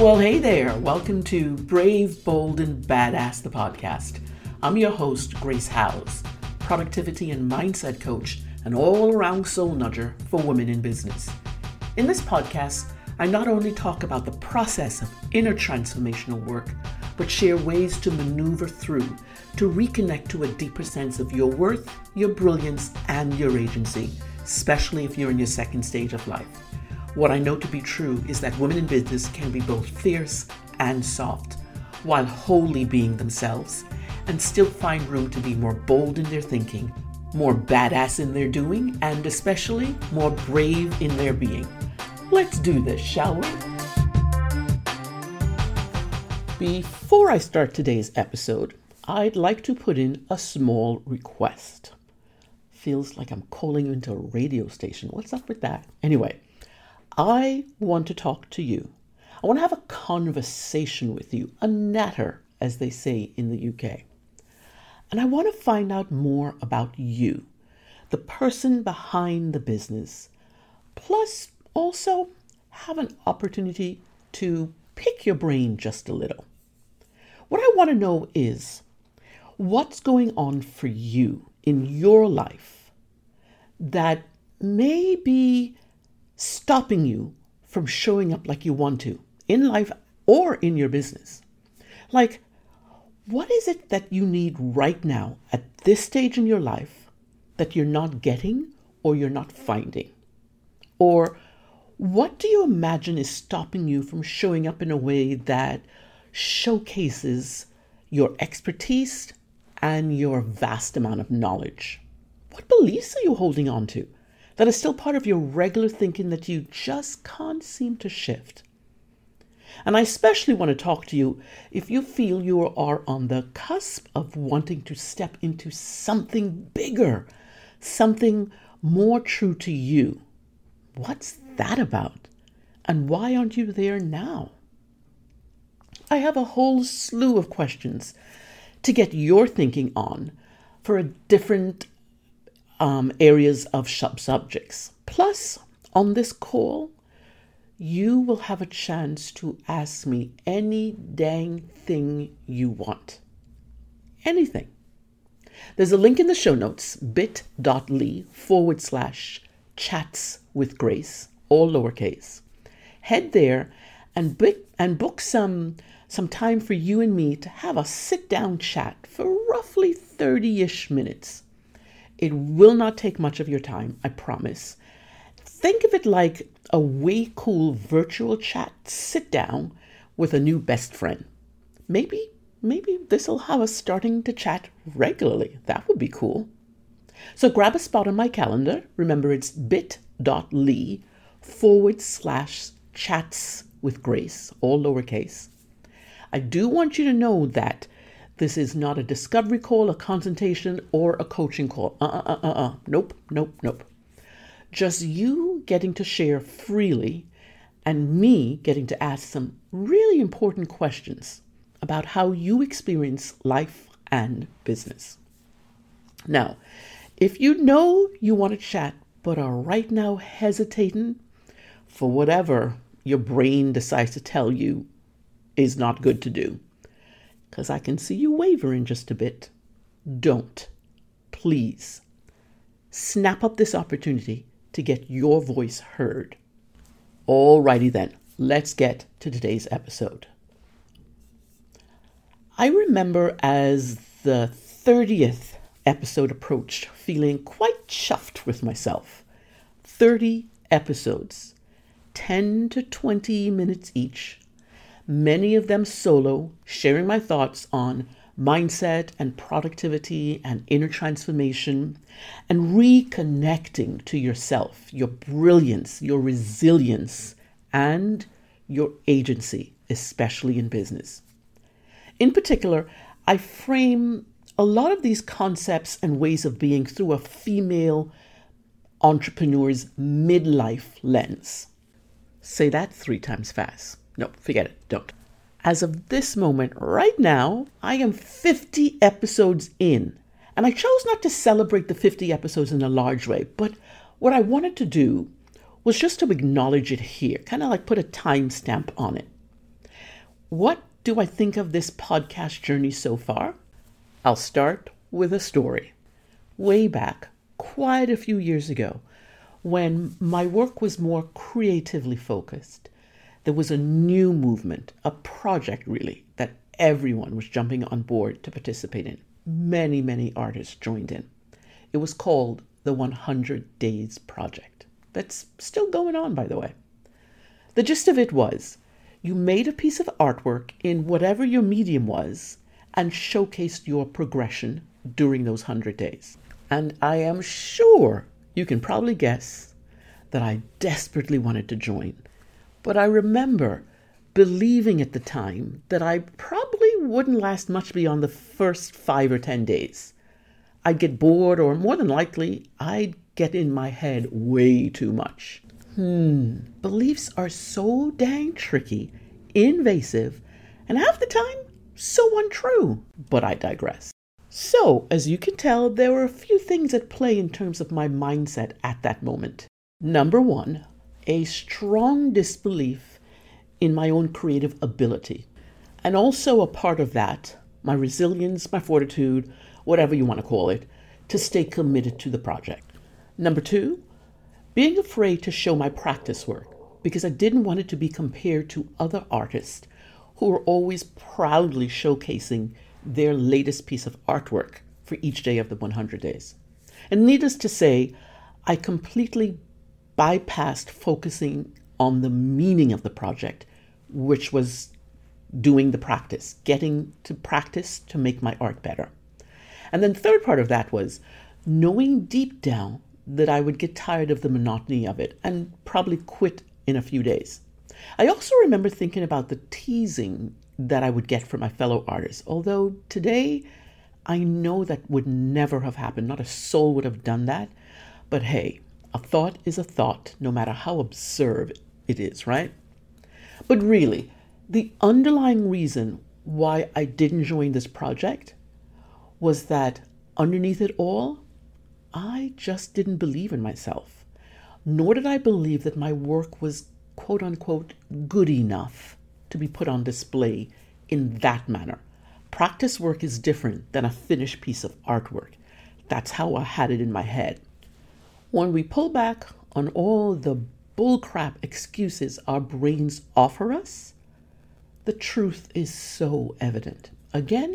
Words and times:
Well, 0.00 0.16
hey 0.16 0.38
there. 0.38 0.74
Welcome 0.78 1.22
to 1.24 1.56
Brave, 1.56 2.24
Bold, 2.24 2.60
and 2.60 2.82
Badass, 2.82 3.42
the 3.42 3.50
podcast. 3.50 4.18
I'm 4.62 4.78
your 4.78 4.92
host, 4.92 5.34
Grace 5.34 5.68
Howes, 5.68 6.22
productivity 6.58 7.32
and 7.32 7.52
mindset 7.52 8.00
coach, 8.00 8.40
and 8.64 8.74
all 8.74 9.14
around 9.14 9.46
soul 9.46 9.76
nudger 9.76 10.14
for 10.30 10.40
women 10.40 10.70
in 10.70 10.80
business. 10.80 11.28
In 11.98 12.06
this 12.06 12.22
podcast, 12.22 12.90
I 13.18 13.26
not 13.26 13.46
only 13.46 13.72
talk 13.72 14.02
about 14.02 14.24
the 14.24 14.32
process 14.38 15.02
of 15.02 15.12
inner 15.32 15.52
transformational 15.52 16.42
work, 16.46 16.70
but 17.18 17.30
share 17.30 17.58
ways 17.58 18.00
to 18.00 18.10
maneuver 18.10 18.68
through 18.68 19.06
to 19.56 19.70
reconnect 19.70 20.28
to 20.28 20.44
a 20.44 20.52
deeper 20.54 20.82
sense 20.82 21.20
of 21.20 21.30
your 21.32 21.50
worth, 21.50 21.94
your 22.14 22.30
brilliance, 22.30 22.90
and 23.08 23.38
your 23.38 23.58
agency, 23.58 24.08
especially 24.42 25.04
if 25.04 25.18
you're 25.18 25.30
in 25.30 25.38
your 25.38 25.46
second 25.46 25.82
stage 25.82 26.14
of 26.14 26.26
life. 26.26 26.48
What 27.16 27.32
I 27.32 27.40
know 27.40 27.56
to 27.56 27.66
be 27.66 27.80
true 27.80 28.22
is 28.28 28.40
that 28.40 28.56
women 28.56 28.78
in 28.78 28.86
business 28.86 29.26
can 29.28 29.50
be 29.50 29.60
both 29.60 29.88
fierce 29.88 30.46
and 30.78 31.04
soft, 31.04 31.54
while 32.04 32.24
wholly 32.24 32.84
being 32.84 33.16
themselves, 33.16 33.84
and 34.28 34.40
still 34.40 34.66
find 34.66 35.02
room 35.08 35.28
to 35.30 35.40
be 35.40 35.56
more 35.56 35.74
bold 35.74 36.20
in 36.20 36.24
their 36.30 36.40
thinking, 36.40 36.92
more 37.34 37.52
badass 37.54 38.20
in 38.20 38.32
their 38.32 38.46
doing, 38.46 38.96
and 39.02 39.26
especially 39.26 39.96
more 40.12 40.30
brave 40.30 41.02
in 41.02 41.16
their 41.16 41.32
being. 41.32 41.66
Let's 42.30 42.60
do 42.60 42.80
this, 42.80 43.00
shall 43.00 43.34
we? 43.34 43.48
Before 46.60 47.32
I 47.32 47.38
start 47.38 47.74
today's 47.74 48.12
episode, 48.14 48.78
I'd 49.04 49.34
like 49.34 49.64
to 49.64 49.74
put 49.74 49.98
in 49.98 50.26
a 50.30 50.38
small 50.38 51.02
request. 51.04 51.90
Feels 52.70 53.16
like 53.16 53.32
I'm 53.32 53.42
calling 53.50 53.88
into 53.88 54.12
a 54.12 54.16
radio 54.16 54.68
station. 54.68 55.08
What's 55.08 55.32
up 55.32 55.48
with 55.48 55.60
that? 55.62 55.84
Anyway, 56.04 56.40
I 57.16 57.64
want 57.78 58.06
to 58.06 58.14
talk 58.14 58.48
to 58.50 58.62
you. 58.62 58.90
I 59.42 59.46
want 59.46 59.58
to 59.58 59.62
have 59.62 59.72
a 59.72 59.82
conversation 59.88 61.14
with 61.14 61.32
you, 61.32 61.50
a 61.60 61.66
natter, 61.66 62.42
as 62.60 62.78
they 62.78 62.90
say 62.90 63.32
in 63.36 63.50
the 63.50 63.68
UK. 63.68 64.02
And 65.10 65.20
I 65.20 65.24
want 65.24 65.52
to 65.52 65.60
find 65.60 65.90
out 65.90 66.10
more 66.10 66.54
about 66.60 66.98
you, 66.98 67.46
the 68.10 68.18
person 68.18 68.82
behind 68.82 69.52
the 69.52 69.60
business, 69.60 70.28
plus 70.94 71.48
also 71.74 72.28
have 72.70 72.98
an 72.98 73.16
opportunity 73.26 74.00
to 74.32 74.72
pick 74.94 75.26
your 75.26 75.34
brain 75.34 75.76
just 75.76 76.08
a 76.08 76.14
little. 76.14 76.44
What 77.48 77.60
I 77.60 77.72
want 77.74 77.90
to 77.90 77.96
know 77.96 78.28
is 78.34 78.82
what's 79.56 80.00
going 80.00 80.32
on 80.36 80.62
for 80.62 80.86
you 80.86 81.50
in 81.62 81.86
your 81.86 82.28
life 82.28 82.90
that 83.78 84.22
may 84.60 85.16
be 85.16 85.74
stopping 86.40 87.04
you 87.04 87.34
from 87.66 87.86
showing 87.86 88.32
up 88.32 88.46
like 88.48 88.64
you 88.64 88.72
want 88.72 89.00
to 89.02 89.20
in 89.46 89.68
life 89.68 89.92
or 90.26 90.54
in 90.56 90.76
your 90.76 90.88
business. 90.88 91.42
Like, 92.12 92.42
what 93.26 93.50
is 93.50 93.68
it 93.68 93.90
that 93.90 94.12
you 94.12 94.26
need 94.26 94.56
right 94.58 95.04
now 95.04 95.36
at 95.52 95.78
this 95.78 96.00
stage 96.00 96.38
in 96.38 96.46
your 96.46 96.60
life 96.60 97.10
that 97.56 97.76
you're 97.76 97.84
not 97.84 98.22
getting 98.22 98.72
or 99.02 99.14
you're 99.14 99.30
not 99.30 99.52
finding? 99.52 100.10
Or 100.98 101.36
what 101.96 102.38
do 102.38 102.48
you 102.48 102.64
imagine 102.64 103.18
is 103.18 103.28
stopping 103.28 103.86
you 103.86 104.02
from 104.02 104.22
showing 104.22 104.66
up 104.66 104.80
in 104.80 104.90
a 104.90 104.96
way 104.96 105.34
that 105.34 105.82
showcases 106.32 107.66
your 108.08 108.34
expertise 108.38 109.32
and 109.82 110.16
your 110.16 110.40
vast 110.40 110.96
amount 110.96 111.20
of 111.20 111.30
knowledge? 111.30 112.00
What 112.50 112.68
beliefs 112.68 113.14
are 113.16 113.24
you 113.24 113.34
holding 113.34 113.68
on 113.68 113.86
to? 113.88 114.08
That 114.60 114.68
is 114.68 114.76
still 114.76 114.92
part 114.92 115.16
of 115.16 115.26
your 115.26 115.38
regular 115.38 115.88
thinking 115.88 116.28
that 116.28 116.46
you 116.46 116.60
just 116.70 117.24
can't 117.24 117.64
seem 117.64 117.96
to 117.96 118.10
shift. 118.10 118.62
And 119.86 119.96
I 119.96 120.02
especially 120.02 120.52
want 120.52 120.68
to 120.68 120.74
talk 120.74 121.06
to 121.06 121.16
you 121.16 121.40
if 121.70 121.90
you 121.90 122.02
feel 122.02 122.42
you 122.42 122.68
are 122.76 123.02
on 123.06 123.28
the 123.28 123.48
cusp 123.54 124.08
of 124.14 124.36
wanting 124.36 124.82
to 124.82 124.94
step 124.94 125.38
into 125.40 125.70
something 125.70 126.70
bigger, 126.74 127.26
something 127.80 128.52
more 128.82 129.18
true 129.18 129.54
to 129.54 129.72
you. 129.72 130.20
What's 130.94 131.38
that 131.56 131.78
about? 131.78 132.28
And 132.84 133.08
why 133.08 133.34
aren't 133.34 133.56
you 133.56 133.72
there 133.72 133.98
now? 133.98 134.50
I 136.10 136.18
have 136.18 136.36
a 136.36 136.44
whole 136.44 136.84
slew 136.84 137.38
of 137.38 137.48
questions 137.48 138.12
to 138.82 138.92
get 138.92 139.14
your 139.14 139.48
thinking 139.48 139.90
on 139.96 140.32
for 140.82 140.98
a 140.98 141.04
different 141.04 141.86
um, 142.80 143.12
areas 143.20 143.66
of 143.66 143.88
sub 143.88 144.18
subjects. 144.18 144.92
Plus, 145.06 145.58
on 145.92 146.14
this 146.14 146.32
call, 146.32 146.90
you 147.78 148.18
will 148.18 148.36
have 148.36 148.60
a 148.60 148.66
chance 148.66 149.30
to 149.32 149.58
ask 149.68 150.06
me 150.06 150.32
any 150.46 150.92
dang 150.92 151.70
thing 151.74 152.36
you 152.46 152.70
want. 152.70 153.20
Anything. 154.24 154.68
There's 155.76 155.92
a 155.92 155.96
link 155.98 156.18
in 156.18 156.26
the 156.26 156.34
show 156.34 156.54
notes 156.54 156.96
bit.ly 156.96 158.24
forward 158.32 158.80
slash 158.80 159.42
chats 159.76 160.40
with 160.54 160.78
grace, 160.78 161.28
all 161.48 161.70
lowercase. 161.70 162.40
Head 163.02 163.32
there 163.32 163.70
and, 164.14 164.36
book, 164.36 164.56
and 164.78 164.98
book 164.98 165.20
some, 165.20 165.76
some 166.08 166.28
time 166.28 166.60
for 166.60 166.74
you 166.74 167.00
and 167.00 167.14
me 167.14 167.36
to 167.36 167.48
have 167.48 167.76
a 167.76 167.84
sit 167.84 168.28
down 168.28 168.58
chat 168.58 169.06
for 169.06 169.36
roughly 169.48 169.92
30 169.92 170.62
ish 170.62 170.90
minutes. 170.90 171.44
It 172.20 172.34
will 172.34 172.74
not 172.74 172.98
take 172.98 173.18
much 173.18 173.40
of 173.40 173.48
your 173.48 173.60
time, 173.60 173.98
I 174.04 174.10
promise. 174.10 174.76
Think 175.42 175.84
of 175.84 175.94
it 175.94 176.04
like 176.04 176.52
a 176.70 176.78
way 176.78 177.32
cool 177.34 177.72
virtual 177.72 178.36
chat 178.36 178.72
sit 178.84 179.30
down 179.30 179.72
with 180.18 180.34
a 180.34 180.38
new 180.38 180.58
best 180.58 180.94
friend. 180.94 181.24
Maybe, 181.88 182.30
maybe 182.60 182.98
this'll 183.08 183.38
have 183.38 183.62
us 183.62 183.74
starting 183.74 184.22
to 184.24 184.34
chat 184.34 184.68
regularly. 184.94 185.58
That 185.64 185.88
would 185.88 185.98
be 185.98 186.08
cool. 186.08 186.46
So 187.34 187.48
grab 187.48 187.74
a 187.74 187.78
spot 187.78 188.06
on 188.06 188.16
my 188.16 188.28
calendar. 188.28 188.84
Remember, 188.98 189.32
it's 189.32 189.50
bit.ly 189.50 191.00
forward 191.40 192.02
slash 192.02 192.68
chats 192.92 193.64
with 193.80 194.02
grace, 194.02 194.52
all 194.60 194.82
lowercase. 194.82 195.48
I 196.34 196.38
do 196.38 196.68
want 196.68 196.98
you 196.98 197.06
to 197.06 197.14
know 197.14 197.46
that 197.46 197.86
this 198.40 198.56
is 198.56 198.74
not 198.74 198.96
a 198.96 199.02
discovery 199.02 199.58
call, 199.58 199.90
a 199.90 199.94
consultation, 199.94 200.80
or 200.92 201.14
a 201.20 201.26
coaching 201.26 201.68
call. 201.68 201.98
Uh 202.00 202.06
uh 202.06 202.22
uh 202.24 202.38
uh 202.42 202.52
uh. 202.52 202.74
Nope, 202.86 203.12
nope, 203.30 203.52
nope. 203.62 203.84
Just 204.72 205.02
you 205.02 205.62
getting 205.66 205.92
to 205.92 206.04
share 206.04 206.40
freely 206.40 207.26
and 207.84 208.18
me 208.18 208.58
getting 208.62 208.86
to 208.86 209.02
ask 209.02 209.28
some 209.28 209.58
really 209.72 210.22
important 210.22 210.70
questions 210.70 211.42
about 211.82 212.06
how 212.06 212.32
you 212.32 212.62
experience 212.62 213.34
life 213.44 213.90
and 214.10 214.46
business. 214.64 215.18
Now, 216.26 216.56
if 217.18 217.38
you 217.40 217.62
know 217.62 218.08
you 218.22 218.34
want 218.34 218.52
to 218.54 218.56
chat 218.56 218.94
but 219.22 219.38
are 219.38 219.54
right 219.54 219.90
now 219.90 220.16
hesitating 220.16 221.16
for 221.88 222.10
whatever 222.10 222.78
your 223.04 223.18
brain 223.18 223.74
decides 223.74 224.12
to 224.12 224.20
tell 224.20 224.50
you 224.50 224.86
is 225.56 225.76
not 225.76 226.00
good 226.00 226.22
to 226.22 226.30
do, 226.30 226.58
because 227.50 227.70
I 227.70 227.78
can 227.78 227.98
see 227.98 228.14
you 228.14 228.32
wavering 228.32 228.84
just 228.84 229.10
a 229.10 229.14
bit. 229.14 229.50
Don't. 230.18 230.68
Please. 231.30 232.02
Snap 232.90 233.44
up 233.44 233.56
this 233.56 233.74
opportunity 233.74 234.46
to 234.72 234.82
get 234.82 235.10
your 235.10 235.42
voice 235.42 235.80
heard. 235.80 236.36
Alrighty 237.28 237.92
then, 237.92 238.16
let's 238.38 238.74
get 238.74 239.06
to 239.20 239.30
today's 239.30 239.68
episode. 239.70 240.26
I 242.58 242.66
remember 242.68 243.36
as 243.42 243.96
the 244.22 244.50
30th 244.52 245.54
episode 245.86 246.30
approached, 246.30 246.86
feeling 246.86 247.42
quite 247.42 247.86
chuffed 247.86 248.46
with 248.46 248.62
myself. 248.62 249.24
30 249.84 250.46
episodes, 250.70 251.54
10 252.14 252.68
to 252.70 252.82
20 252.82 253.50
minutes 253.50 253.92
each, 253.94 254.39
many 255.06 255.54
of 255.54 255.66
them 255.66 255.84
solo, 255.84 256.52
sharing 256.64 257.06
my 257.06 257.18
thoughts 257.18 257.66
on 257.72 258.08
mindset 258.38 259.10
and 259.18 259.36
productivity 259.36 260.40
and 260.42 260.64
inner 260.68 260.88
transformation 260.88 261.98
and 262.48 262.74
reconnecting 262.76 264.02
to 264.06 264.16
yourself, 264.16 264.92
your 264.92 265.08
brilliance, 265.08 266.00
your 266.00 266.20
resilience, 266.20 267.34
and 267.72 268.26
your 268.66 268.92
agency, 269.06 269.74
especially 269.90 270.58
in 270.58 270.68
business. 270.68 271.22
In 272.18 272.32
particular, 272.32 272.88
I 273.26 273.36
frame 273.36 274.26
a 274.58 274.64
lot 274.64 274.92
of 274.92 275.02
these 275.02 275.20
concepts 275.20 275.98
and 276.02 276.20
ways 276.20 276.44
of 276.44 276.58
being 276.58 276.84
through 276.84 277.12
a 277.12 277.18
female 277.18 278.12
entrepreneur's 279.00 279.86
midlife 279.98 280.98
lens. 281.02 281.68
Say 282.40 282.68
that 282.68 282.92
three 282.92 283.18
times 283.18 283.52
fast. 283.52 283.99
No, 284.20 284.30
forget 284.38 284.66
it. 284.66 284.76
Don't. 284.90 285.10
As 285.64 285.82
of 285.82 286.10
this 286.10 286.36
moment, 286.36 286.74
right 286.76 287.18
now, 287.18 287.66
I 287.82 287.94
am 287.94 288.12
50 288.12 288.98
episodes 289.00 289.70
in. 289.78 290.18
And 290.54 290.66
I 290.66 290.72
chose 290.72 291.06
not 291.06 291.22
to 291.22 291.30
celebrate 291.30 291.88
the 291.88 291.94
50 291.94 292.30
episodes 292.30 292.70
in 292.70 292.82
a 292.82 292.88
large 292.90 293.26
way, 293.26 293.46
but 293.56 293.72
what 294.18 294.34
I 294.34 294.40
wanted 294.40 294.76
to 294.76 294.84
do 294.84 295.30
was 295.84 295.98
just 295.98 296.20
to 296.20 296.30
acknowledge 296.30 296.92
it 296.92 297.00
here, 297.00 297.38
kind 297.46 297.62
of 297.62 297.70
like 297.70 297.86
put 297.86 297.96
a 297.96 298.02
timestamp 298.02 298.90
on 298.98 299.16
it. 299.16 299.26
what 300.50 300.82
do 301.02 301.18
I 301.18 301.24
think 301.24 301.56
of 301.56 301.72
this 301.72 301.90
podcast 301.90 302.60
journey 302.60 302.90
so 302.90 303.16
far? 303.16 303.54
I'll 304.22 304.36
start 304.36 304.90
with 305.10 305.32
a 305.32 305.40
story. 305.40 305.94
Way 306.58 306.88
back, 306.88 307.28
quite 307.56 308.10
a 308.10 308.18
few 308.18 308.36
years 308.36 308.68
ago, 308.68 309.00
when 309.62 310.14
my 310.20 310.44
work 310.44 310.82
was 310.82 310.98
more 310.98 311.22
creatively 311.32 312.16
focused, 312.16 312.90
there 313.44 313.54
was 313.54 313.70
a 313.70 313.76
new 313.76 314.32
movement, 314.32 314.92
a 315.04 315.10
project 315.10 315.86
really, 315.86 316.24
that 316.36 316.56
everyone 316.78 317.36
was 317.36 317.48
jumping 317.48 317.84
on 317.84 318.02
board 318.02 318.42
to 318.42 318.50
participate 318.50 319.06
in. 319.06 319.18
Many, 319.46 320.02
many 320.02 320.32
artists 320.36 320.74
joined 320.74 321.10
in. 321.10 321.28
It 321.92 321.98
was 321.98 322.14
called 322.14 322.62
the 322.84 322.92
100 322.92 323.78
Days 323.78 324.18
Project. 324.18 324.86
That's 325.12 325.46
still 325.58 325.90
going 325.90 326.16
on, 326.16 326.34
by 326.34 326.46
the 326.46 326.58
way. 326.58 326.74
The 327.74 327.82
gist 327.82 328.08
of 328.08 328.18
it 328.18 328.32
was 328.32 328.78
you 329.22 329.34
made 329.34 329.68
a 329.68 329.72
piece 329.72 330.00
of 330.00 330.10
artwork 330.18 330.70
in 330.82 331.06
whatever 331.06 331.44
your 331.44 331.62
medium 331.62 332.06
was 332.06 332.58
and 332.94 333.10
showcased 333.10 333.86
your 333.86 334.06
progression 334.06 334.82
during 335.14 335.44
those 335.44 335.62
100 335.62 335.96
days. 335.96 336.36
And 336.70 336.94
I 337.02 337.16
am 337.16 337.40
sure 337.40 338.26
you 338.54 338.66
can 338.66 338.80
probably 338.80 339.14
guess 339.14 339.74
that 340.30 340.42
I 340.42 340.62
desperately 340.78 341.38
wanted 341.38 341.68
to 341.68 341.76
join. 341.76 342.16
But 342.82 342.96
I 342.96 343.04
remember 343.04 343.84
believing 344.32 345.00
at 345.00 345.12
the 345.12 345.20
time 345.20 345.82
that 345.88 346.02
I 346.02 346.20
probably 346.20 346.90
wouldn't 346.98 347.40
last 347.40 347.68
much 347.68 347.92
beyond 347.92 348.22
the 348.22 348.28
first 348.28 348.94
five 348.94 349.32
or 349.32 349.38
10 349.38 349.64
days. 349.64 350.14
I'd 350.84 350.98
get 350.98 351.18
bored, 351.18 351.60
or 351.60 351.74
more 351.74 351.96
than 351.96 352.08
likely, 352.08 352.64
I'd 352.78 353.16
get 353.34 353.54
in 353.54 353.70
my 353.70 353.90
head 353.90 354.28
way 354.30 354.88
too 354.88 355.12
much. 355.12 355.62
Hmm, 355.94 356.58
beliefs 356.80 357.28
are 357.36 357.48
so 357.48 358.12
dang 358.12 358.54
tricky, 358.54 359.12
invasive, 359.54 360.40
and 360.88 360.96
half 360.96 361.20
the 361.20 361.26
time, 361.26 361.58
so 361.94 362.38
untrue. 362.38 363.04
But 363.28 363.44
I 363.44 363.54
digress. 363.54 364.12
So, 364.48 365.06
as 365.10 365.28
you 365.28 365.38
can 365.38 365.56
tell, 365.56 365.90
there 365.90 366.12
were 366.12 366.24
a 366.24 366.28
few 366.28 366.58
things 366.58 366.94
at 366.94 367.10
play 367.10 367.38
in 367.38 367.50
terms 367.50 367.80
of 367.80 367.92
my 367.92 368.08
mindset 368.08 368.72
at 368.82 369.02
that 369.02 369.22
moment. 369.22 369.66
Number 370.00 370.40
one, 370.40 370.86
a 371.26 371.44
strong 371.44 372.32
disbelief 372.32 373.18
in 373.80 373.94
my 373.94 374.10
own 374.10 374.28
creative 374.28 374.76
ability. 374.82 375.46
And 376.02 376.16
also 376.16 376.60
a 376.60 376.66
part 376.66 377.00
of 377.00 377.12
that, 377.12 377.56
my 377.82 377.94
resilience, 377.94 378.70
my 378.72 378.80
fortitude, 378.80 379.52
whatever 379.84 380.14
you 380.14 380.24
want 380.24 380.40
to 380.40 380.46
call 380.46 380.70
it, 380.70 380.88
to 381.28 381.38
stay 381.38 381.64
committed 381.64 382.18
to 382.18 382.30
the 382.30 382.38
project. 382.38 382.92
Number 383.38 383.60
two, 383.60 384.02
being 384.74 384.98
afraid 384.98 385.42
to 385.42 385.50
show 385.50 385.74
my 385.74 385.88
practice 385.88 386.46
work 386.46 386.68
because 387.02 387.24
I 387.24 387.30
didn't 387.30 387.64
want 387.64 387.80
it 387.80 387.88
to 387.88 387.96
be 387.96 388.08
compared 388.08 388.68
to 388.70 388.88
other 388.98 389.24
artists 389.30 389.86
who 390.36 390.46
were 390.46 390.60
always 390.60 391.04
proudly 391.04 391.88
showcasing 391.88 392.70
their 393.04 393.34
latest 393.34 393.86
piece 393.86 394.06
of 394.06 394.16
artwork 394.26 394.76
for 395.04 395.16
each 395.22 395.42
day 395.42 395.58
of 395.58 395.68
the 395.68 395.76
100 395.76 396.20
days. 396.20 396.54
And 397.10 397.24
needless 397.24 397.56
to 397.56 397.68
say, 397.68 398.14
I 398.66 398.76
completely 398.76 399.58
bypassed 400.20 400.90
focusing 400.90 401.72
on 401.98 402.20
the 402.20 402.28
meaning 402.28 402.92
of 402.92 403.02
the 403.02 403.08
project, 403.08 403.64
which 404.10 404.52
was 404.52 404.90
doing 405.58 405.92
the 405.92 405.98
practice, 405.98 406.56
getting 406.64 407.10
to 407.24 407.32
practice 407.32 408.00
to 408.00 408.18
make 408.18 408.42
my 408.42 408.54
art 408.60 408.82
better. 408.82 409.08
And 409.90 410.02
then, 410.02 410.12
third 410.12 410.42
part 410.42 410.60
of 410.60 410.68
that 410.68 410.92
was 410.92 411.20
knowing 411.64 412.26
deep 412.26 412.60
down 412.60 413.00
that 413.26 413.48
I 413.48 413.62
would 413.62 413.78
get 413.78 413.96
tired 413.96 414.30
of 414.30 414.42
the 414.42 414.50
monotony 414.50 415.06
of 415.06 415.18
it 415.18 415.38
and 415.42 415.72
probably 415.86 416.18
quit 416.18 416.62
in 416.86 416.96
a 416.96 417.02
few 417.02 417.22
days. 417.22 417.62
I 418.18 418.28
also 418.28 418.54
remember 418.56 418.90
thinking 418.90 419.22
about 419.22 419.48
the 419.48 419.60
teasing 419.70 420.54
that 420.78 421.02
I 421.02 421.08
would 421.08 421.28
get 421.28 421.46
from 421.46 421.60
my 421.60 421.70
fellow 421.70 422.04
artists, 422.06 422.42
although 422.46 422.94
today 423.08 423.62
I 424.26 424.38
know 424.38 424.84
that 424.84 425.10
would 425.10 425.26
never 425.26 425.80
have 425.80 425.96
happened. 425.96 426.28
Not 426.28 426.40
a 426.40 426.44
soul 426.44 426.94
would 426.94 427.04
have 427.04 427.24
done 427.24 427.46
that. 427.46 427.70
But 428.28 428.42
hey, 428.42 428.80
a 429.12 429.18
thought 429.18 429.58
is 429.64 429.78
a 429.78 429.84
thought, 429.84 430.34
no 430.38 430.52
matter 430.52 430.72
how 430.72 430.98
absurd 431.00 431.78
it 432.06 432.20
is, 432.20 432.46
right? 432.46 432.72
But 433.66 433.82
really, 433.82 434.30
the 434.68 434.92
underlying 435.00 435.68
reason 435.68 436.20
why 436.44 436.90
I 436.94 437.04
didn't 437.04 437.44
join 437.44 437.72
this 437.72 437.86
project 437.86 438.54
was 439.38 439.64
that 439.64 440.00
underneath 440.36 440.80
it 440.80 440.94
all, 440.96 441.40
I 442.12 442.52
just 442.56 442.94
didn't 442.94 443.16
believe 443.16 443.52
in 443.52 443.60
myself. 443.60 444.24
Nor 444.84 445.14
did 445.14 445.26
I 445.26 445.38
believe 445.38 445.84
that 445.84 445.96
my 445.96 446.12
work 446.12 446.62
was 446.62 446.86
quote 447.16 447.42
unquote 447.42 447.94
good 448.28 448.48
enough 448.48 449.16
to 449.50 449.58
be 449.58 449.68
put 449.68 449.88
on 449.88 450.04
display 450.04 450.68
in 451.08 451.38
that 451.38 451.68
manner. 451.68 452.00
Practice 452.50 452.98
work 452.98 453.22
is 453.22 453.38
different 453.38 453.92
than 453.92 454.04
a 454.04 454.10
finished 454.10 454.60
piece 454.60 454.84
of 454.84 455.00
artwork. 455.04 455.52
That's 456.08 456.32
how 456.32 456.54
I 456.56 456.64
had 456.64 456.90
it 456.90 457.00
in 457.00 457.12
my 457.12 457.22
head. 457.22 457.60
When 458.50 458.72
we 458.72 458.82
pull 458.82 459.10
back 459.10 459.46
on 459.76 459.88
all 459.90 460.34
the 460.34 460.56
bullcrap 460.96 461.54
excuses 461.62 462.40
our 462.48 462.60
brains 462.60 463.22
offer 463.36 463.72
us, 463.72 464.14
the 465.04 465.12
truth 465.12 465.68
is 465.72 465.94
so 465.94 466.56
evident. 466.60 467.10
Again, 467.32 467.72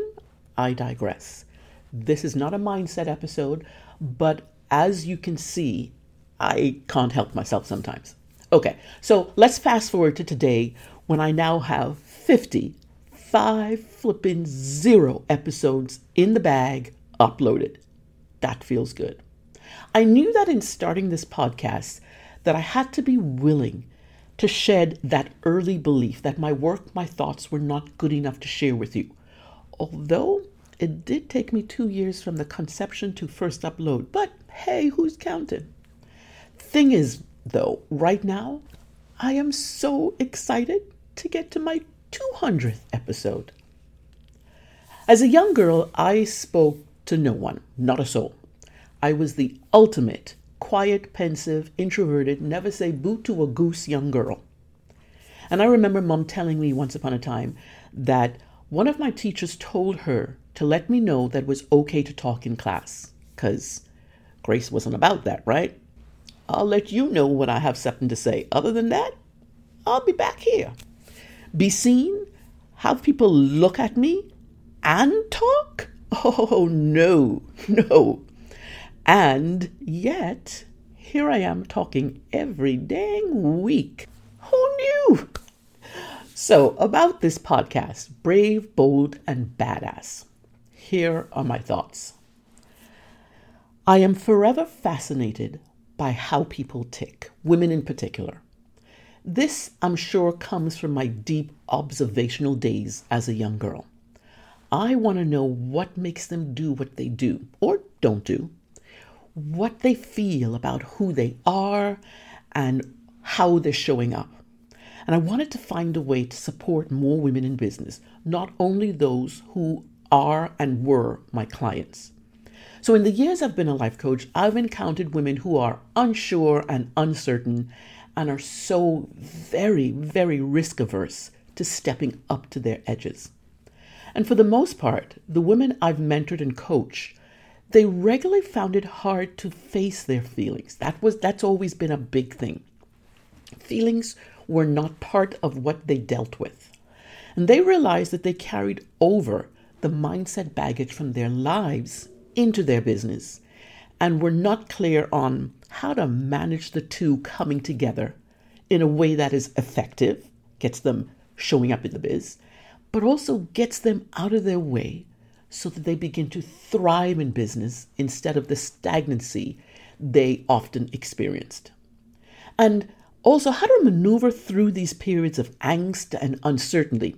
I 0.58 0.74
digress. 0.74 1.46
This 1.94 2.26
is 2.26 2.36
not 2.36 2.54
a 2.54 2.60
mindset 2.60 3.08
episode, 3.08 3.66
but 4.02 4.42
as 4.70 5.08
you 5.08 5.16
can 5.16 5.38
see, 5.38 5.94
I 6.42 6.82
can't 6.90 7.14
help 7.14 7.34
myself 7.34 7.66
sometimes. 7.66 8.16
Okay, 8.52 8.76
so 9.00 9.32
let's 9.38 9.58
fast 9.58 9.92
forward 9.92 10.18
to 10.18 10.26
today 10.26 10.76
when 11.06 11.22
I 11.22 11.32
now 11.32 11.60
have 11.60 11.98
50, 11.98 12.76
five 13.14 13.80
flipping 13.82 14.46
zero 14.46 15.24
episodes 15.30 16.02
in 16.16 16.34
the 16.34 16.42
bag 16.42 16.94
uploaded. 17.18 17.78
That 18.42 18.62
feels 18.62 18.92
good. 18.92 19.22
I 19.94 20.04
knew 20.04 20.34
that 20.34 20.50
in 20.50 20.62
starting 20.62 21.10
this 21.10 21.26
podcast 21.26 22.02
that 22.44 22.56
I 22.56 22.60
had 22.60 22.94
to 22.94 23.02
be 23.02 23.18
willing 23.18 23.86
to 24.38 24.48
shed 24.48 25.00
that 25.04 25.32
early 25.44 25.78
belief 25.78 26.22
that 26.22 26.38
my 26.38 26.52
work, 26.52 26.94
my 26.94 27.06
thoughts 27.06 27.52
were 27.52 27.60
not 27.60 27.98
good 27.98 28.12
enough 28.12 28.40
to 28.42 28.48
share 28.48 28.76
with 28.76 28.96
you. 28.96 29.10
Although 29.80 30.44
it 30.80 31.06
did 31.06 31.30
take 31.30 31.54
me 31.54 31.62
two 31.62 31.88
years 31.88 32.22
from 32.22 32.36
the 32.38 32.46
conception 32.46 33.14
to 33.14 33.28
first 33.28 33.62
upload, 33.62 34.08
but 34.12 34.32
hey, 34.52 34.90
who's 34.90 35.16
counting? 35.16 35.74
Thing 36.58 36.92
is, 36.92 37.24
though, 37.46 37.82
right 37.90 38.24
now, 38.24 38.62
I 39.20 39.34
am 39.34 39.52
so 39.52 40.14
excited 40.20 40.82
to 41.16 41.30
get 41.30 41.52
to 41.52 41.60
my 41.60 41.82
200th 42.12 42.82
episode. 42.92 43.52
As 45.08 45.22
a 45.22 45.28
young 45.28 45.54
girl, 45.54 45.90
I 45.96 46.24
spoke 46.24 46.78
to 47.06 47.16
no 47.16 47.32
one, 47.32 47.62
not 47.78 48.00
a 48.00 48.06
soul. 48.06 48.34
I 49.06 49.14
was 49.14 49.36
the 49.36 49.56
ultimate 49.72 50.34
quiet, 50.60 51.14
pensive, 51.14 51.70
introverted, 51.78 52.42
never 52.42 52.72
say 52.72 52.92
boo 52.92 53.22
to 53.22 53.44
a 53.44 53.46
goose 53.46 53.88
young 53.88 54.10
girl. 54.10 54.42
And 55.48 55.62
I 55.62 55.66
remember 55.66 56.02
mom 56.02 56.26
telling 56.26 56.60
me 56.60 56.74
once 56.74 56.96
upon 56.96 57.14
a 57.14 57.20
time 57.20 57.56
that 57.94 58.38
one 58.70 58.88
of 58.88 58.98
my 58.98 59.12
teachers 59.12 59.58
told 59.58 59.98
her 60.10 60.40
to 60.56 60.66
let 60.66 60.90
me 60.90 61.00
know 61.00 61.28
that 61.28 61.44
it 61.44 61.48
was 61.48 61.68
okay 61.72 62.02
to 62.02 62.14
talk 62.14 62.48
in 62.48 62.56
class, 62.56 63.12
because 63.36 63.88
Grace 64.42 64.72
wasn't 64.72 64.96
about 64.96 65.24
that, 65.26 65.44
right? 65.46 65.80
I'll 66.50 66.66
let 66.66 66.92
you 66.92 67.08
know 67.08 67.28
when 67.28 67.48
I 67.48 67.60
have 67.60 67.78
something 67.78 68.10
to 68.10 68.16
say. 68.16 68.48
Other 68.52 68.72
than 68.72 68.90
that, 68.90 69.12
I'll 69.86 70.04
be 70.04 70.14
back 70.14 70.40
here. 70.40 70.74
Be 71.56 71.70
seen, 71.70 72.26
have 72.78 73.04
people 73.04 73.32
look 73.32 73.78
at 73.78 73.98
me 73.98 74.32
and 74.82 75.14
talk? 75.30 75.90
Oh, 76.24 76.68
no, 76.72 77.44
no. 77.68 78.26
And 79.06 79.70
yet, 79.80 80.66
here 80.96 81.30
I 81.30 81.38
am 81.38 81.66
talking 81.66 82.22
every 82.34 82.76
dang 82.76 83.62
week. 83.62 84.08
Who 84.40 84.78
knew? 84.78 85.30
So, 86.34 86.76
about 86.78 87.22
this 87.22 87.38
podcast, 87.38 88.10
Brave, 88.24 88.76
Bold, 88.76 89.20
and 89.28 89.56
Badass, 89.58 90.26
here 90.72 91.28
are 91.32 91.44
my 91.44 91.60
thoughts. 91.60 92.14
I 93.86 94.00
am 94.00 94.16
forever 94.16 94.66
fascinated 94.66 95.60
by 95.98 96.12
how 96.12 96.46
people 96.46 96.84
tick, 96.86 97.30
women 97.44 97.72
in 97.72 97.84
particular. 97.84 98.42
This, 99.24 99.72
I'm 99.82 99.96
sure, 99.96 100.32
comes 100.34 100.78
from 100.78 100.92
my 100.92 101.06
deep 101.06 101.52
observational 101.70 102.56
days 102.56 103.04
as 103.12 103.28
a 103.28 103.34
young 103.34 103.60
girl. 103.60 103.86
I 104.72 104.96
want 104.96 105.20
to 105.20 105.26
know 105.26 105.44
what 105.44 105.96
makes 105.96 106.26
them 106.26 106.56
do 106.56 106.74
what 106.74 106.96
they 106.96 107.08
do 107.08 107.46
or 107.60 107.82
don't 108.02 108.24
do, 108.24 108.50
what 109.36 109.80
they 109.80 109.94
feel 109.94 110.56
about 110.56 110.82
who 110.82 111.14
they 111.14 111.38
are, 111.46 112.00
and 112.54 112.98
how 113.22 113.60
they're 113.60 113.74
showing 113.74 114.14
up. 114.14 114.30
And 115.06 115.14
I 115.14 115.20
wanted 115.20 115.52
to 115.52 115.58
find 115.58 115.96
a 115.96 116.02
way 116.02 116.26
to 116.26 116.36
support 116.36 116.90
more 116.90 117.20
women 117.20 117.44
in 117.44 117.56
business, 117.56 118.00
not 118.24 118.52
only 118.60 118.92
those 118.92 119.44
who 119.50 119.86
are 120.12 120.52
and 120.58 120.86
were 120.86 121.20
my 121.32 121.46
clients. 121.46 122.12
So, 122.82 122.96
in 122.96 123.04
the 123.04 123.12
years 123.12 123.42
I've 123.42 123.56
been 123.56 123.68
a 123.68 123.76
life 123.76 123.98
coach, 123.98 124.28
I've 124.34 124.56
encountered 124.56 125.14
women 125.14 125.38
who 125.38 125.58
are 125.58 125.80
unsure 125.96 126.64
and 126.70 126.92
uncertain 126.96 127.72
and 128.16 128.30
are 128.30 128.40
so 128.40 129.10
very, 129.16 129.92
very 129.92 130.40
risk 130.40 130.80
averse 130.80 131.32
to 131.56 131.66
stepping 131.66 132.22
up 132.30 132.50
to 132.52 132.60
their 132.60 132.82
edges. 132.88 133.32
And 134.14 134.28
for 134.28 134.36
the 134.36 134.44
most 134.44 134.78
part, 134.78 135.16
the 135.28 135.42
women 135.42 135.78
I've 135.82 135.98
mentored 135.98 136.42
and 136.42 136.56
coached, 136.56 137.18
they 137.70 137.86
regularly 137.86 138.42
found 138.42 138.76
it 138.76 138.86
hard 138.86 139.38
to 139.40 139.50
face 139.50 140.04
their 140.04 140.22
feelings. 140.22 140.76
That 140.76 141.02
was 141.02 141.18
that's 141.18 141.44
always 141.44 141.74
been 141.74 141.92
a 141.92 141.98
big 141.98 142.36
thing. 142.36 142.64
Feelings 143.60 144.16
were 144.48 144.66
not 144.66 145.00
part 145.00 145.36
of 145.42 145.58
what 145.58 145.88
they 145.88 145.98
dealt 145.98 146.40
with. 146.40 146.72
And 147.36 147.48
they 147.48 147.62
realized 147.62 148.12
that 148.12 148.24
they 148.24 148.34
carried 148.34 148.86
over 149.02 149.50
the 149.82 149.90
mindset 149.90 150.56
baggage 150.56 150.94
from 150.94 151.14
their 151.14 151.30
lives 151.30 152.08
into 152.36 152.64
their 152.64 152.82
business 152.82 153.42
and 154.00 154.22
were 154.22 154.32
not 154.32 154.70
clear 154.70 155.10
on 155.12 155.54
how 155.70 155.94
to 155.94 156.08
manage 156.08 156.72
the 156.72 156.82
two 156.82 157.18
coming 157.18 157.60
together 157.60 158.16
in 158.70 158.82
a 158.82 158.88
way 158.88 159.16
that 159.16 159.34
is 159.34 159.52
effective, 159.58 160.30
gets 160.60 160.80
them 160.80 161.10
showing 161.36 161.72
up 161.72 161.86
in 161.86 161.92
the 161.92 162.00
biz, 162.00 162.38
but 162.92 163.04
also 163.04 163.40
gets 163.54 163.80
them 163.80 164.08
out 164.16 164.34
of 164.34 164.44
their 164.44 164.60
way 164.60 165.06
so 165.56 165.70
that 165.70 165.86
they 165.86 165.96
begin 165.96 166.30
to 166.30 166.42
thrive 166.42 167.18
in 167.18 167.32
business 167.32 167.88
instead 167.98 168.36
of 168.36 168.48
the 168.48 168.56
stagnancy 168.56 169.58
they 170.00 170.44
often 170.50 170.90
experienced. 170.92 171.72
And 172.60 172.92
also, 173.24 173.52
how 173.52 173.66
to 173.66 173.84
maneuver 173.84 174.32
through 174.32 174.72
these 174.72 174.94
periods 174.94 175.40
of 175.40 175.58
angst 175.60 176.16
and 176.22 176.40
uncertainty 176.44 177.16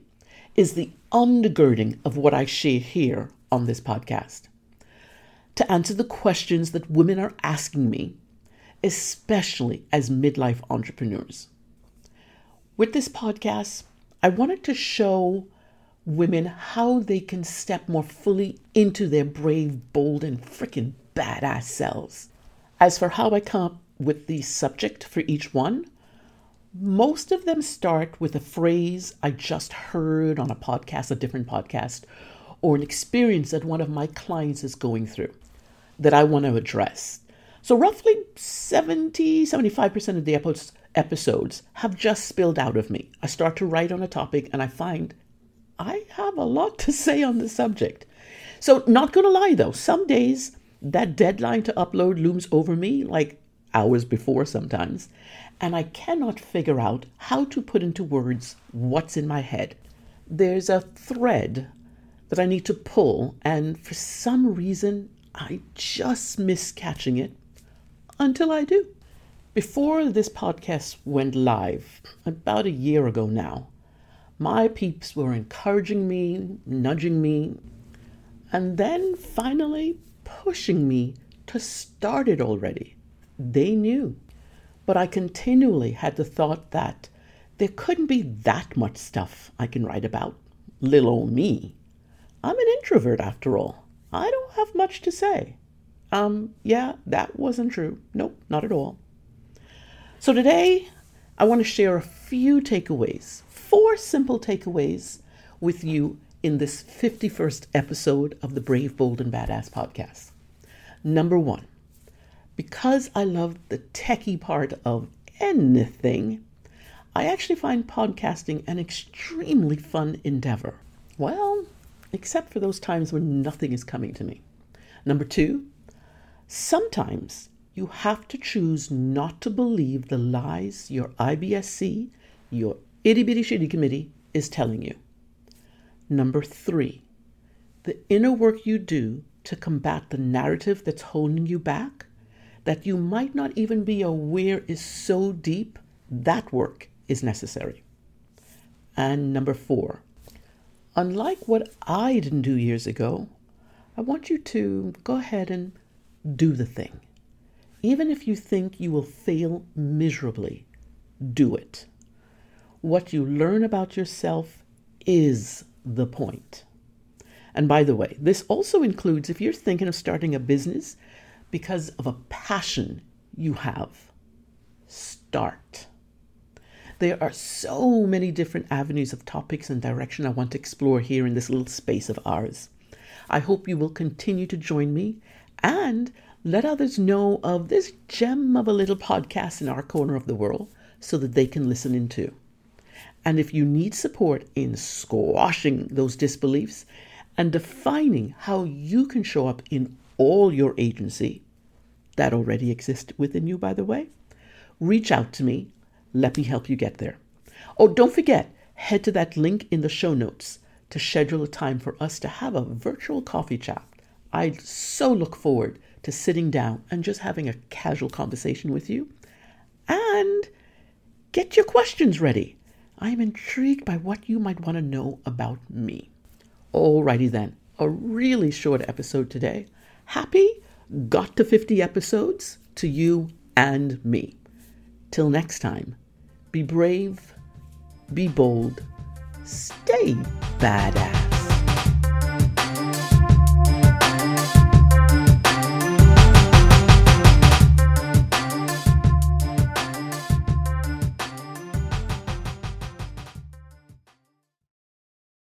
is 0.56 0.74
the 0.74 0.92
undergirding 1.12 2.00
of 2.06 2.16
what 2.16 2.34
I 2.34 2.46
share 2.46 2.80
here 2.80 3.30
on 3.52 3.66
this 3.66 3.82
podcast. 3.82 4.44
To 5.56 5.70
answer 5.72 5.96
the 5.96 6.04
questions 6.04 6.72
that 6.72 6.92
women 6.92 7.20
are 7.20 7.34
asking 7.44 7.90
me, 7.90 8.16
especially 8.84 9.84
as 9.92 10.10
midlife 10.10 10.62
entrepreneurs. 10.70 11.48
With 12.78 12.94
this 12.94 13.10
podcast, 13.10 13.84
I 14.22 14.30
wanted 14.30 14.64
to 14.66 14.74
show 14.76 15.48
women 16.08 16.46
how 16.46 17.00
they 17.00 17.20
can 17.20 17.44
step 17.44 17.90
more 17.90 18.02
fully 18.02 18.58
into 18.74 19.08
their 19.08 19.26
brave, 19.26 19.92
bold, 19.92 20.24
and 20.24 20.42
freaking 20.42 20.94
badass 21.14 21.64
selves. 21.64 22.30
As 22.80 22.98
for 22.98 23.10
how 23.10 23.32
I 23.32 23.42
come 23.42 23.62
up 23.62 23.78
with 24.00 24.28
the 24.28 24.42
subject 24.42 25.04
for 25.04 25.22
each 25.28 25.54
one, 25.54 25.86
most 26.74 27.34
of 27.34 27.44
them 27.44 27.62
start 27.62 28.22
with 28.22 28.36
a 28.36 28.40
phrase 28.40 29.16
I 29.22 29.32
just 29.32 29.74
heard 29.74 30.40
on 30.40 30.50
a 30.50 30.56
podcast, 30.56 31.12
a 31.12 31.16
different 31.16 31.48
podcast, 31.48 32.04
or 32.62 32.76
an 32.76 32.84
experience 32.84 33.52
that 33.52 33.66
one 33.66 33.82
of 33.82 33.90
my 33.90 34.08
clients 34.08 34.64
is 34.64 34.76
going 34.76 35.08
through 35.08 35.34
that 36.00 36.14
I 36.14 36.24
want 36.24 36.46
to 36.46 36.56
address. 36.56 37.20
So, 37.62 37.76
roughly 37.76 38.16
70 38.36 39.46
75% 39.46 40.18
of 40.18 40.24
the 40.24 40.72
episodes 40.96 41.64
have 41.74 41.98
just 41.98 42.26
spilled 42.26 42.58
out 42.58 42.78
of 42.78 42.90
me. 42.90 43.12
I 43.22 43.28
start 43.28 43.58
to 43.58 43.66
write 43.66 43.92
on 43.92 44.02
a 44.02 44.08
topic 44.08 44.50
and 44.54 44.64
I 44.64 44.68
find 44.68 45.14
I 45.80 46.06
have 46.10 46.38
a 46.38 46.44
lot 46.44 46.78
to 46.80 46.92
say 46.92 47.22
on 47.24 47.38
the 47.38 47.50
subject. 47.50 48.06
So, 48.60 48.84
not 48.88 49.14
gonna 49.14 49.30
lie 49.30 49.54
though, 49.54 49.72
some 49.72 50.08
days 50.08 50.58
that 50.82 51.16
deadline 51.16 51.64
to 51.64 51.74
upload 51.74 52.22
looms 52.22 52.48
over 52.52 52.76
me 52.76 53.04
like 53.04 53.40
hours 53.74 54.06
before 54.06 54.46
sometimes, 54.46 55.10
and 55.62 55.76
I 55.76 55.84
cannot 55.84 56.40
figure 56.40 56.80
out 56.80 57.06
how 57.18 57.46
to 57.46 57.62
put 57.62 57.84
into 57.84 58.04
words 58.04 58.56
what's 58.72 59.18
in 59.18 59.28
my 59.28 59.42
head. 59.42 59.76
There's 60.26 60.70
a 60.70 60.82
thread 60.82 61.70
that 62.30 62.40
I 62.40 62.46
need 62.46 62.66
to 62.66 62.74
pull, 62.74 63.36
and 63.44 63.80
for 63.80 63.94
some 63.94 64.54
reason, 64.54 65.10
I 65.36 65.62
just 65.76 66.40
miss 66.40 66.72
catching 66.72 67.18
it 67.18 67.32
until 68.20 68.52
I 68.52 68.64
do. 68.64 68.88
Before 69.54 70.06
this 70.10 70.30
podcast 70.30 70.98
went 71.06 71.36
live, 71.36 72.02
about 72.26 72.66
a 72.66 72.72
year 72.72 73.08
ago 73.08 73.28
now, 73.28 73.68
my 74.40 74.68
peeps 74.68 75.16
were 75.16 75.34
encouraging 75.34 76.08
me, 76.08 76.58
nudging 76.66 77.22
me, 77.22 77.56
and 78.52 78.78
then 78.78 79.16
finally 79.16 79.98
pushing 80.24 80.88
me 80.88 81.16
to 81.48 81.60
start 81.60 82.28
it 82.28 82.42
already. 82.42 82.96
They 83.40 83.76
knew. 83.76 84.16
But 84.86 84.98
I 84.98 85.08
continually 85.08 85.92
had 85.92 86.16
the 86.16 86.24
thought 86.24 86.72
that 86.72 87.10
there 87.58 87.68
couldn't 87.68 88.06
be 88.06 88.22
that 88.22 88.78
much 88.78 88.98
stuff 88.98 89.52
I 89.58 89.68
can 89.68 89.86
write 89.86 90.06
about. 90.06 90.38
Little 90.80 91.10
old 91.10 91.32
me. 91.32 91.76
I'm 92.44 92.58
an 92.58 92.68
introvert 92.78 93.20
after 93.20 93.58
all. 93.58 93.86
I 94.14 94.30
don't 94.30 94.54
have 94.54 94.76
much 94.76 95.02
to 95.02 95.12
say. 95.12 95.56
Um, 96.12 96.54
yeah, 96.64 96.94
that 97.06 97.38
wasn't 97.38 97.74
true. 97.74 98.00
Nope, 98.14 98.40
not 98.50 98.64
at 98.64 98.72
all. 98.72 98.98
So 100.20 100.32
today, 100.34 100.88
I 101.38 101.46
want 101.46 101.60
to 101.60 101.66
share 101.66 101.98
a 101.98 102.02
few 102.02 102.62
takeaways, 102.62 103.42
four 103.70 103.98
simple 103.98 104.40
takeaways 104.40 105.20
with 105.60 105.84
you 105.84 106.18
in 106.42 106.58
this 106.58 106.84
51st 106.84 107.68
episode 107.74 108.38
of 108.42 108.56
the 108.56 108.62
Brave, 108.62 108.96
Bold, 108.96 109.20
and 109.20 109.30
Badass 109.32 109.70
podcast. 109.70 110.32
Number 111.04 111.38
one, 111.38 111.68
because 112.56 113.12
I 113.14 113.26
love 113.26 113.58
the 113.68 113.80
techie 113.80 114.40
part 114.40 114.72
of 114.86 115.10
anything, 115.42 116.46
I 117.14 117.26
actually 117.26 117.58
find 117.58 117.86
podcasting 117.86 118.64
an 118.68 118.80
extremely 118.80 119.76
fun 119.76 120.22
endeavor. 120.24 120.76
Well, 121.18 121.66
except 122.14 122.54
for 122.54 122.62
those 122.62 122.80
times 122.80 123.12
when 123.12 123.42
nothing 123.42 123.74
is 123.74 123.84
coming 123.84 124.14
to 124.14 124.24
me. 124.24 124.40
Number 125.06 125.26
two, 125.26 125.66
sometimes 126.48 127.50
you 127.76 127.88
have 127.88 128.30
to 128.30 128.38
choose 128.38 128.90
not 128.90 129.42
to 129.42 129.50
believe 129.50 130.08
the 130.08 130.18
lies 130.18 130.90
your 130.90 131.10
IBSC, 131.20 132.08
your 132.50 132.78
itty 133.08 133.24
bitty 133.24 133.42
shitty 133.42 133.70
committee, 133.70 134.12
is 134.34 134.50
telling 134.50 134.82
you. 134.82 134.94
Number 136.10 136.42
three, 136.42 137.06
the 137.84 137.98
inner 138.10 138.34
work 138.34 138.66
you 138.66 138.78
do 138.78 139.24
to 139.46 139.56
combat 139.56 140.10
the 140.10 140.18
narrative 140.18 140.84
that's 140.84 141.02
holding 141.02 141.48
you 141.48 141.58
back 141.58 142.06
that 142.66 142.86
you 142.86 142.98
might 142.98 143.34
not 143.34 143.54
even 143.56 143.86
be 143.86 144.02
aware 144.02 144.62
is 144.68 144.84
so 144.84 145.32
deep, 145.32 145.80
that 146.12 146.52
work 146.52 146.90
is 147.08 147.24
necessary. 147.24 147.82
And 148.98 149.32
number 149.32 149.54
four, 149.54 150.02
unlike 150.94 151.48
what 151.48 151.74
I 151.84 152.20
didn't 152.20 152.42
do 152.42 152.58
years 152.58 152.88
ago, 152.88 153.30
I 153.96 154.02
want 154.02 154.30
you 154.30 154.38
to 154.38 154.94
go 155.06 155.16
ahead 155.16 155.50
and 155.50 155.72
do 156.36 156.52
the 156.52 156.66
thing. 156.66 157.00
Even 157.82 158.12
if 158.12 158.28
you 158.28 158.36
think 158.36 158.82
you 158.82 158.92
will 158.92 159.02
fail 159.02 159.66
miserably, 159.78 160.66
do 161.34 161.56
it. 161.56 161.86
What 162.88 163.12
you 163.12 163.26
learn 163.26 163.66
about 163.66 163.98
yourself 163.98 164.64
is 165.06 165.66
the 165.84 166.06
point. 166.06 166.64
And 167.54 167.68
by 167.68 167.84
the 167.84 167.98
way, 167.98 168.16
this 168.18 168.46
also 168.48 168.82
includes 168.82 169.30
if 169.30 169.42
you're 169.42 169.52
thinking 169.52 169.90
of 169.90 169.94
starting 169.94 170.34
a 170.34 170.40
business 170.40 170.96
because 171.52 171.90
of 172.00 172.08
a 172.08 172.16
passion 172.30 173.02
you 173.36 173.56
have. 173.56 174.14
Start. 174.88 175.88
There 177.00 177.22
are 177.22 177.34
so 177.34 178.06
many 178.06 178.32
different 178.32 178.68
avenues 178.72 179.12
of 179.12 179.26
topics 179.26 179.70
and 179.70 179.82
direction 179.82 180.26
I 180.26 180.30
want 180.30 180.52
to 180.52 180.58
explore 180.58 181.02
here 181.02 181.28
in 181.28 181.34
this 181.34 181.50
little 181.50 181.68
space 181.68 182.08
of 182.08 182.18
ours. 182.26 182.70
I 183.30 183.40
hope 183.40 183.68
you 183.68 183.76
will 183.76 183.90
continue 183.90 184.48
to 184.48 184.56
join 184.56 184.94
me 184.94 185.18
and 185.62 186.14
let 186.46 186.64
others 186.64 186.98
know 186.98 187.42
of 187.44 187.68
this 187.68 187.92
gem 188.08 188.56
of 188.56 188.66
a 188.66 188.72
little 188.72 188.96
podcast 188.96 189.60
in 189.60 189.68
our 189.68 189.84
corner 189.84 190.16
of 190.16 190.26
the 190.26 190.36
world 190.36 190.70
so 191.02 191.18
that 191.18 191.34
they 191.34 191.48
can 191.48 191.68
listen 191.68 191.94
in 191.94 192.08
too. 192.08 192.34
And 193.28 193.42
if 193.42 193.54
you 193.54 193.66
need 193.66 193.94
support 193.94 194.46
in 194.56 194.78
squashing 194.78 195.90
those 195.92 196.16
disbeliefs 196.16 196.86
and 197.38 197.52
defining 197.52 198.34
how 198.38 198.64
you 198.64 199.06
can 199.06 199.22
show 199.22 199.50
up 199.50 199.62
in 199.70 199.98
all 200.18 200.54
your 200.54 200.74
agency 200.78 201.42
that 202.16 202.34
already 202.34 202.72
exists 202.72 203.12
within 203.18 203.46
you, 203.46 203.58
by 203.58 203.74
the 203.74 203.84
way, 203.84 204.08
reach 204.80 205.12
out 205.12 205.34
to 205.34 205.44
me. 205.44 205.68
Let 206.14 206.38
me 206.38 206.44
help 206.44 206.70
you 206.70 206.78
get 206.78 207.00
there. 207.00 207.18
Oh, 207.78 207.90
don't 207.90 208.14
forget, 208.14 208.56
head 208.76 209.04
to 209.04 209.12
that 209.12 209.36
link 209.36 209.68
in 209.72 209.82
the 209.82 209.90
show 209.90 210.14
notes 210.14 210.60
to 210.90 210.98
schedule 210.98 211.44
a 211.44 211.50
time 211.50 211.80
for 211.80 211.98
us 212.00 212.20
to 212.20 212.30
have 212.30 212.56
a 212.56 212.64
virtual 212.64 213.22
coffee 213.22 213.58
chat. 213.58 213.84
I 214.32 214.54
so 214.54 215.12
look 215.12 215.36
forward 215.36 215.80
to 216.04 216.14
sitting 216.14 216.50
down 216.50 216.82
and 216.90 217.04
just 217.04 217.20
having 217.20 217.50
a 217.50 217.60
casual 217.70 218.10
conversation 218.10 218.72
with 218.72 218.90
you. 218.90 219.10
And 219.90 220.48
get 221.34 221.58
your 221.58 221.66
questions 221.66 222.22
ready. 222.22 222.54
I 223.00 223.10
am 223.10 223.22
intrigued 223.22 223.86
by 223.86 223.98
what 223.98 224.28
you 224.28 224.40
might 224.40 224.62
want 224.62 224.76
to 224.76 224.82
know 224.82 225.20
about 225.26 225.60
me. 225.70 226.10
Alrighty 226.74 227.30
then, 227.30 227.56
a 227.78 227.88
really 227.90 228.52
short 228.52 228.82
episode 228.88 229.30
today. 229.30 229.68
Happy 230.06 230.64
got 231.10 231.36
to 231.36 231.44
50 231.44 231.82
episodes 231.82 232.58
to 232.76 232.88
you 232.88 233.30
and 233.56 234.04
me. 234.04 234.36
Till 235.12 235.30
next 235.30 235.60
time, 235.60 235.96
be 236.52 236.64
brave, 236.64 237.34
be 238.14 238.28
bold, 238.28 238.84
stay 239.46 240.14
badass. 240.60 241.17